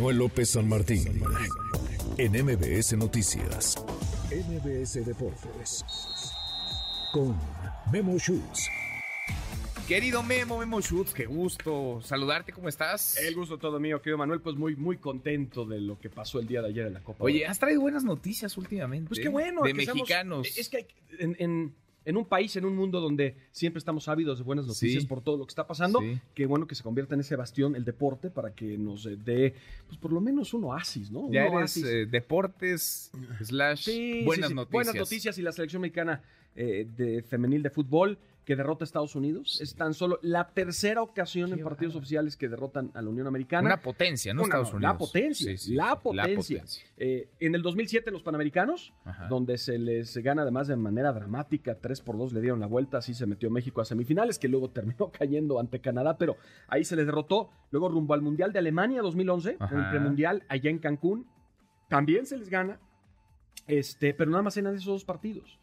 [0.00, 1.22] Manuel López San Martín
[2.16, 3.74] en MBS Noticias.
[4.30, 5.84] MBS Deportes
[7.12, 7.36] con
[7.92, 8.70] Memo Schutz.
[9.86, 13.18] Querido Memo, Memo Schutz, qué gusto saludarte, ¿cómo estás?
[13.18, 16.46] El gusto todo mío, querido Manuel, pues muy, muy contento de lo que pasó el
[16.46, 17.22] día de ayer en la Copa.
[17.22, 19.06] Oye, has traído buenas noticias últimamente.
[19.08, 19.60] pues qué bueno.
[19.64, 20.48] De que seamos- mexicanos.
[20.56, 20.86] es que hay-
[21.18, 21.74] en, en-
[22.04, 25.08] en un país, en un mundo donde siempre estamos ávidos de buenas noticias Sí.
[25.08, 26.18] por todo lo que está pasando, Sí.
[26.34, 29.54] qué bueno que se convierta en ese bastión el deporte para que nos eh, dé,
[29.86, 31.30] pues por lo menos un oasis, ¿no?
[31.30, 33.10] Ya un eres eh, deportes
[33.42, 34.72] slash Sí, buenas noticias.
[34.72, 36.22] Buenas noticias y la selección mexicana
[36.56, 38.18] eh, de femenil de fútbol
[38.50, 39.60] que derrota a Estados Unidos.
[39.60, 43.28] Es tan solo la tercera ocasión Qué en partidos oficiales que derrotan a la Unión
[43.28, 43.64] Americana.
[43.64, 44.42] Una potencia, ¿no?
[44.42, 44.92] Una- Estados Unidos.
[44.92, 46.64] La potencia, Sí, sí, la, potencia.
[46.96, 49.28] Eh, en el 2007 en los Panamericanos, Ajá.
[49.28, 52.98] donde se les gana además de manera dramática, 3 por 2 le dieron la vuelta,
[52.98, 56.36] así se metió México a semifinales, que luego terminó cayendo ante Canadá, pero
[56.66, 57.50] ahí se les derrotó.
[57.70, 61.28] Luego rumbo al Mundial de Alemania 2011, en el premundial allá en Cancún,
[61.88, 62.80] también se les gana,
[63.68, 65.60] este, pero nada más en esos dos partidos.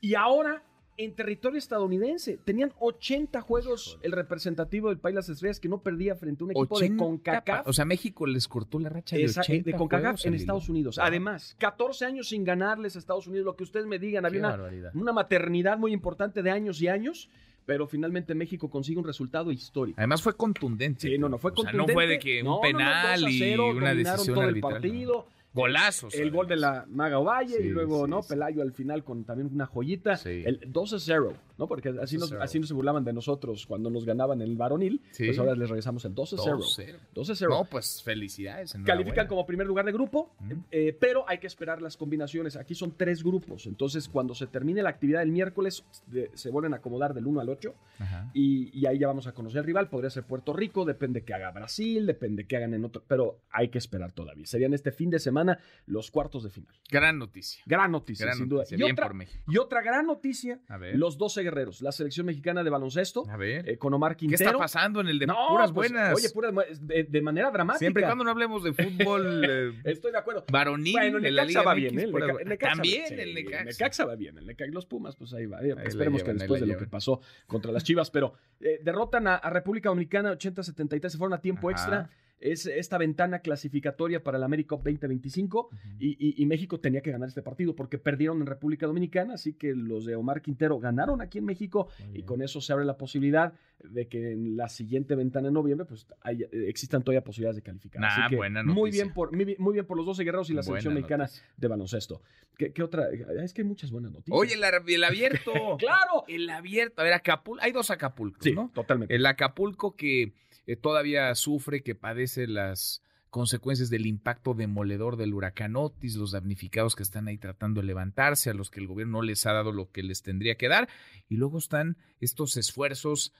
[0.00, 0.62] Y ahora
[1.04, 2.36] en territorio estadounidense.
[2.44, 6.50] Tenían 80 juegos el representativo del país Las Estrellas que no perdía frente a un
[6.52, 7.66] equipo de 80 CONCACAF.
[7.66, 10.68] O sea, México les cortó la racha de Esa- 80 de CONCACAF en Estados.
[10.68, 10.98] Unidos.
[10.98, 14.70] Además, 14 años sin ganarles a Estados Unidos, lo que ustedes me digan, había una,
[14.94, 17.28] una maternidad muy importante de años y años,
[17.66, 19.96] pero finalmente México consigue un resultado histórico.
[19.98, 21.08] Además fue contundente.
[21.08, 21.92] Sí, no, no fue O sea, contundente.
[21.92, 24.48] no fue de que un no, penal 2 a 0, y una decisión todo el
[24.48, 24.72] arbitral.
[24.74, 25.26] partido.
[25.52, 26.14] Golazos.
[26.14, 28.22] El gol de la Maga Ovalle Sí, y luego, sí, ¿no?
[28.22, 28.28] sí.
[28.30, 30.16] Pelayo al final con también una joyita.
[30.16, 30.42] Sí.
[30.46, 31.66] El 12-0, ¿no?
[31.66, 32.42] Porque así nos, 12-0.
[32.42, 35.02] así nos se burlaban de nosotros cuando nos ganaban en el varonil.
[35.10, 35.26] Sí.
[35.26, 36.36] Pues ahora les regresamos el 12-0.
[36.58, 36.98] 2-0.
[37.14, 37.48] 12-0.
[37.48, 38.76] No, pues felicidades.
[38.84, 40.62] Califican como primer lugar de grupo, Ujú.
[40.70, 42.54] eh, pero hay que esperar las combinaciones.
[42.56, 46.74] Aquí son tres grupos, entonces cuando se termine la actividad el miércoles de- se vuelven
[46.74, 48.30] a acomodar del 1 al 8 Ajá.
[48.34, 49.88] y, y ahí ya vamos a conocer al rival.
[49.88, 53.68] Podría ser Puerto Rico, depende que haga Brasil, depende que hagan en otro, pero hay
[53.68, 54.46] que esperar todavía.
[54.46, 55.39] Serían este fin de semana
[55.86, 56.74] los cuartos de final.
[56.90, 57.62] Gran noticia.
[57.66, 58.76] Gran noticia, Gran sin noticia.
[58.76, 58.76] duda.
[58.76, 59.44] Y Bien otra, por México.
[59.48, 60.96] y otra gran noticia, A ver.
[60.98, 63.68] los 12 guerreros, la selección mexicana de baloncesto, A ver.
[63.68, 64.50] eh, con Omar ¿Qué Quintero.
[64.50, 66.14] está pasando en el de No, puras pues, buenas?
[66.14, 67.78] Oye, puras de, de manera dramática.
[67.78, 70.44] Siempre y cuando no hablemos de fútbol eh, Estoy de acuerdo.
[70.50, 72.02] varonil Bueno, el Necaxa Liga va bien, ¿eh?
[72.04, 74.04] El puras También el Necaxa.
[74.04, 74.38] Va bien.
[74.38, 75.60] El Necaxa, los Pumas, pues ahí va.
[75.62, 79.26] Eh, Esperemos que llevan, después de lo que pasó contra las Chivas, pero eh, derrotan
[79.26, 81.78] a, a República Dominicana 80-73, se fueron a tiempo Ajá.
[81.78, 82.10] extra.
[82.40, 85.68] Es esta ventana clasificatoria para el América Cup 2025
[85.98, 89.52] y, y- y México tenía que ganar este partido porque perdieron en República Dominicana, así
[89.52, 92.96] que los de Omar Quintero ganaron aquí en México y con eso se abre la
[92.96, 93.52] posibilidad
[93.84, 97.62] de que en la siguiente ventana en noviembre pues haya- eh, existan todavía posibilidades de
[97.62, 98.00] calificar.
[98.00, 100.48] Nah, Así que buena muy bien por muy bien, muy bien por los 12 guerreros
[100.50, 101.44] y la selección Buena mexicana noticia.
[101.56, 102.22] de baloncesto.
[102.56, 103.08] ¿Qué, qué otra?
[103.42, 104.38] Es que hay muchas buenas noticias.
[104.38, 105.52] Oye, el, el abierto.
[105.78, 106.24] claro.
[106.28, 107.00] El abierto.
[107.00, 107.62] A ver, Acapulco.
[107.64, 108.70] Hay dos Acapulcos, Sí, ¿no?
[108.74, 109.14] totalmente.
[109.14, 110.32] El Acapulco que
[110.72, 116.96] eh, todavía sufre, que padece las consecuencias del impacto demoledor del huracán Otis, los damnificados
[116.96, 119.72] que están ahí tratando de levantarse, a los que el gobierno no les ha dado
[119.72, 120.88] lo que les tendría que dar,
[121.28, 123.32] y luego están estos esfuerzos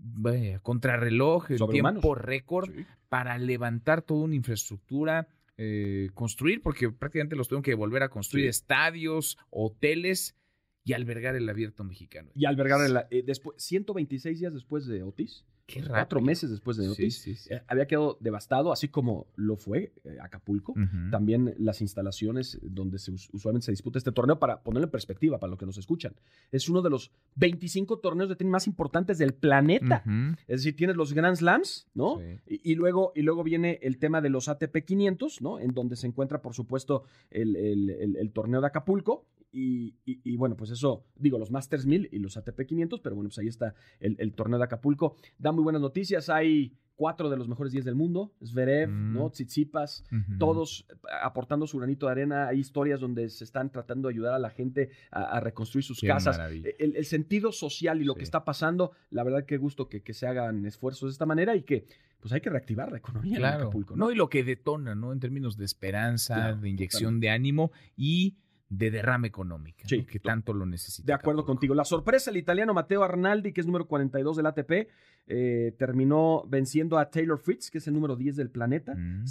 [0.00, 2.84] vaya, contrarreloj, en tiempo récord, Sí.
[3.08, 8.44] para levantar toda una infraestructura, eh, construir, porque prácticamente los tuvieron que volver a construir
[8.46, 8.50] Sí.
[8.50, 10.36] estadios, hoteles
[10.84, 12.30] y albergar el abierto mexicano.
[12.34, 16.20] Y albergar el, eh, después 126 días después de Otis, Qué cuatro rápido.
[16.22, 17.52] meses después de Otis, sí, sí.
[17.52, 20.72] eh, había quedado devastado, así como lo fue eh, Acapulco.
[21.10, 25.50] También las instalaciones donde se, usualmente se disputa este torneo, para ponerlo en perspectiva, para
[25.50, 26.14] los que nos escuchan.
[26.50, 30.02] Es uno de los 25 torneos de tenis más importantes del planeta.
[30.46, 32.18] Es decir, tienes los Grand Slams, ¿no?
[32.46, 35.58] Y, y luego, y luego viene el tema de los ATP 500, ¿no?
[35.60, 39.26] En donde se encuentra, por supuesto, el, el- el- el torneo de Acapulco.
[39.50, 43.14] Y, y- y, bueno, pues eso, digo, los Masters 1000 y los ATP 500, pero
[43.16, 45.16] bueno, pues ahí está el, el torneo de Acapulco.
[45.38, 46.28] Da muy buenas noticias.
[46.28, 49.14] Hay cuatro de los mejores 10 del mundo: Zverev, Mm.
[49.14, 49.30] ¿no?
[49.30, 50.04] Tsitsipas,
[50.38, 52.48] todos eh, aportando su granito de arena.
[52.48, 56.00] Hay historias donde se están tratando de ayudar a la gente a, a reconstruir sus
[56.00, 56.36] Qué casas.
[56.36, 56.68] maravilla.
[56.78, 58.18] El, el sentido social y lo Sí.
[58.18, 61.56] que está pasando, la verdad que gusto que, que se hagan esfuerzos de esta manera
[61.56, 61.86] y que
[62.20, 63.62] pues hay que reactivar la economía en Claro.
[63.62, 63.94] Acapulco.
[63.96, 64.06] ¿no?
[64.06, 64.10] ¿no?
[64.12, 65.12] y lo que detona, ¿no?
[65.12, 68.36] En términos de esperanza, Claro, de inyección de ánimo y
[68.70, 69.88] de derrame económica, ¿no?
[69.88, 71.06] Sí, que to- tanto lo necesita.
[71.06, 71.54] De acuerdo Acapulco.
[71.58, 71.74] contigo.
[71.74, 74.88] La sorpresa, el italiano Matteo Arnaldi, que es número 42 del ATP,
[75.30, 78.94] eh, terminó venciendo a Taylor Fritz, que es el número 10 del planeta.
[78.94, 79.24] Mm.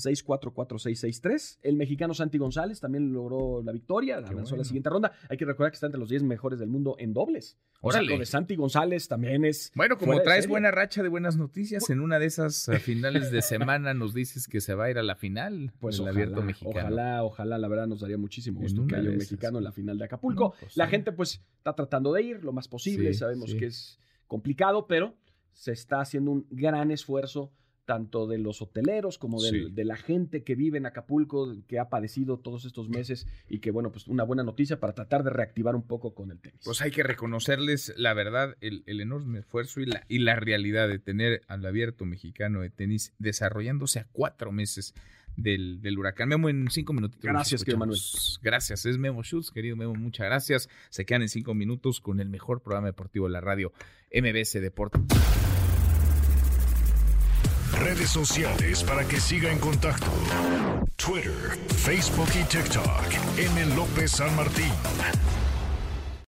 [0.55, 1.59] 6-4-4-6-6-3.
[1.63, 4.57] El mexicano Santi González también logró la victoria, avanzó a bueno.
[4.57, 5.11] la siguiente ronda.
[5.29, 7.57] Hay que recordar que está entre los 10 mejores del mundo en dobles.
[7.81, 8.13] O sea, Órale.
[8.13, 9.71] lo de Santi González también es.
[9.75, 13.93] Bueno, como traes buena racha de buenas noticias, en una de esas finales de semana
[13.93, 16.79] nos dices que se va a ir a la final Pues del ojalá, abierto mexicano.
[16.79, 19.17] ojalá, ojalá, la verdad nos daría muchísimo gusto que haya un.
[19.31, 20.43] Mexicano en la final de Acapulco.
[20.45, 20.91] No, pues, la sí.
[20.91, 23.57] gente pues está tratando de ir lo más posible, Sí, sabemos sí.
[23.57, 25.15] que es complicado, pero
[25.53, 27.51] se está haciendo un gran esfuerzo
[27.85, 31.87] tanto de los hoteleros como del- de la gente que vive en Acapulco, que ha
[31.87, 35.73] padecido todos estos meses y que, bueno, pues una buena noticia para tratar de reactivar
[35.73, 36.59] un poco con el tenis.
[36.65, 40.89] Pues hay que reconocerles la verdad, el, el enorme esfuerzo y la, y la realidad
[40.89, 44.93] de tener al abierto mexicano de tenis desarrollándose a cuatro meses
[45.37, 46.27] del, del huracán.
[46.27, 47.23] Memo, en cinco minutitos.
[47.23, 48.39] Gracias, querido escuchamos.
[48.43, 50.69] Gracias, es Memo Schutz, querido Memo, muchas gracias.
[50.89, 53.71] Se quedan en cinco minutos con el mejor programa deportivo de la radio,
[54.11, 55.01] MBS Deportes.
[57.79, 60.11] Redes sociales para que siga en contacto:
[60.95, 63.37] Twitter, Facebook y TikTok.
[63.37, 63.75] M.
[63.75, 64.71] López San Martín.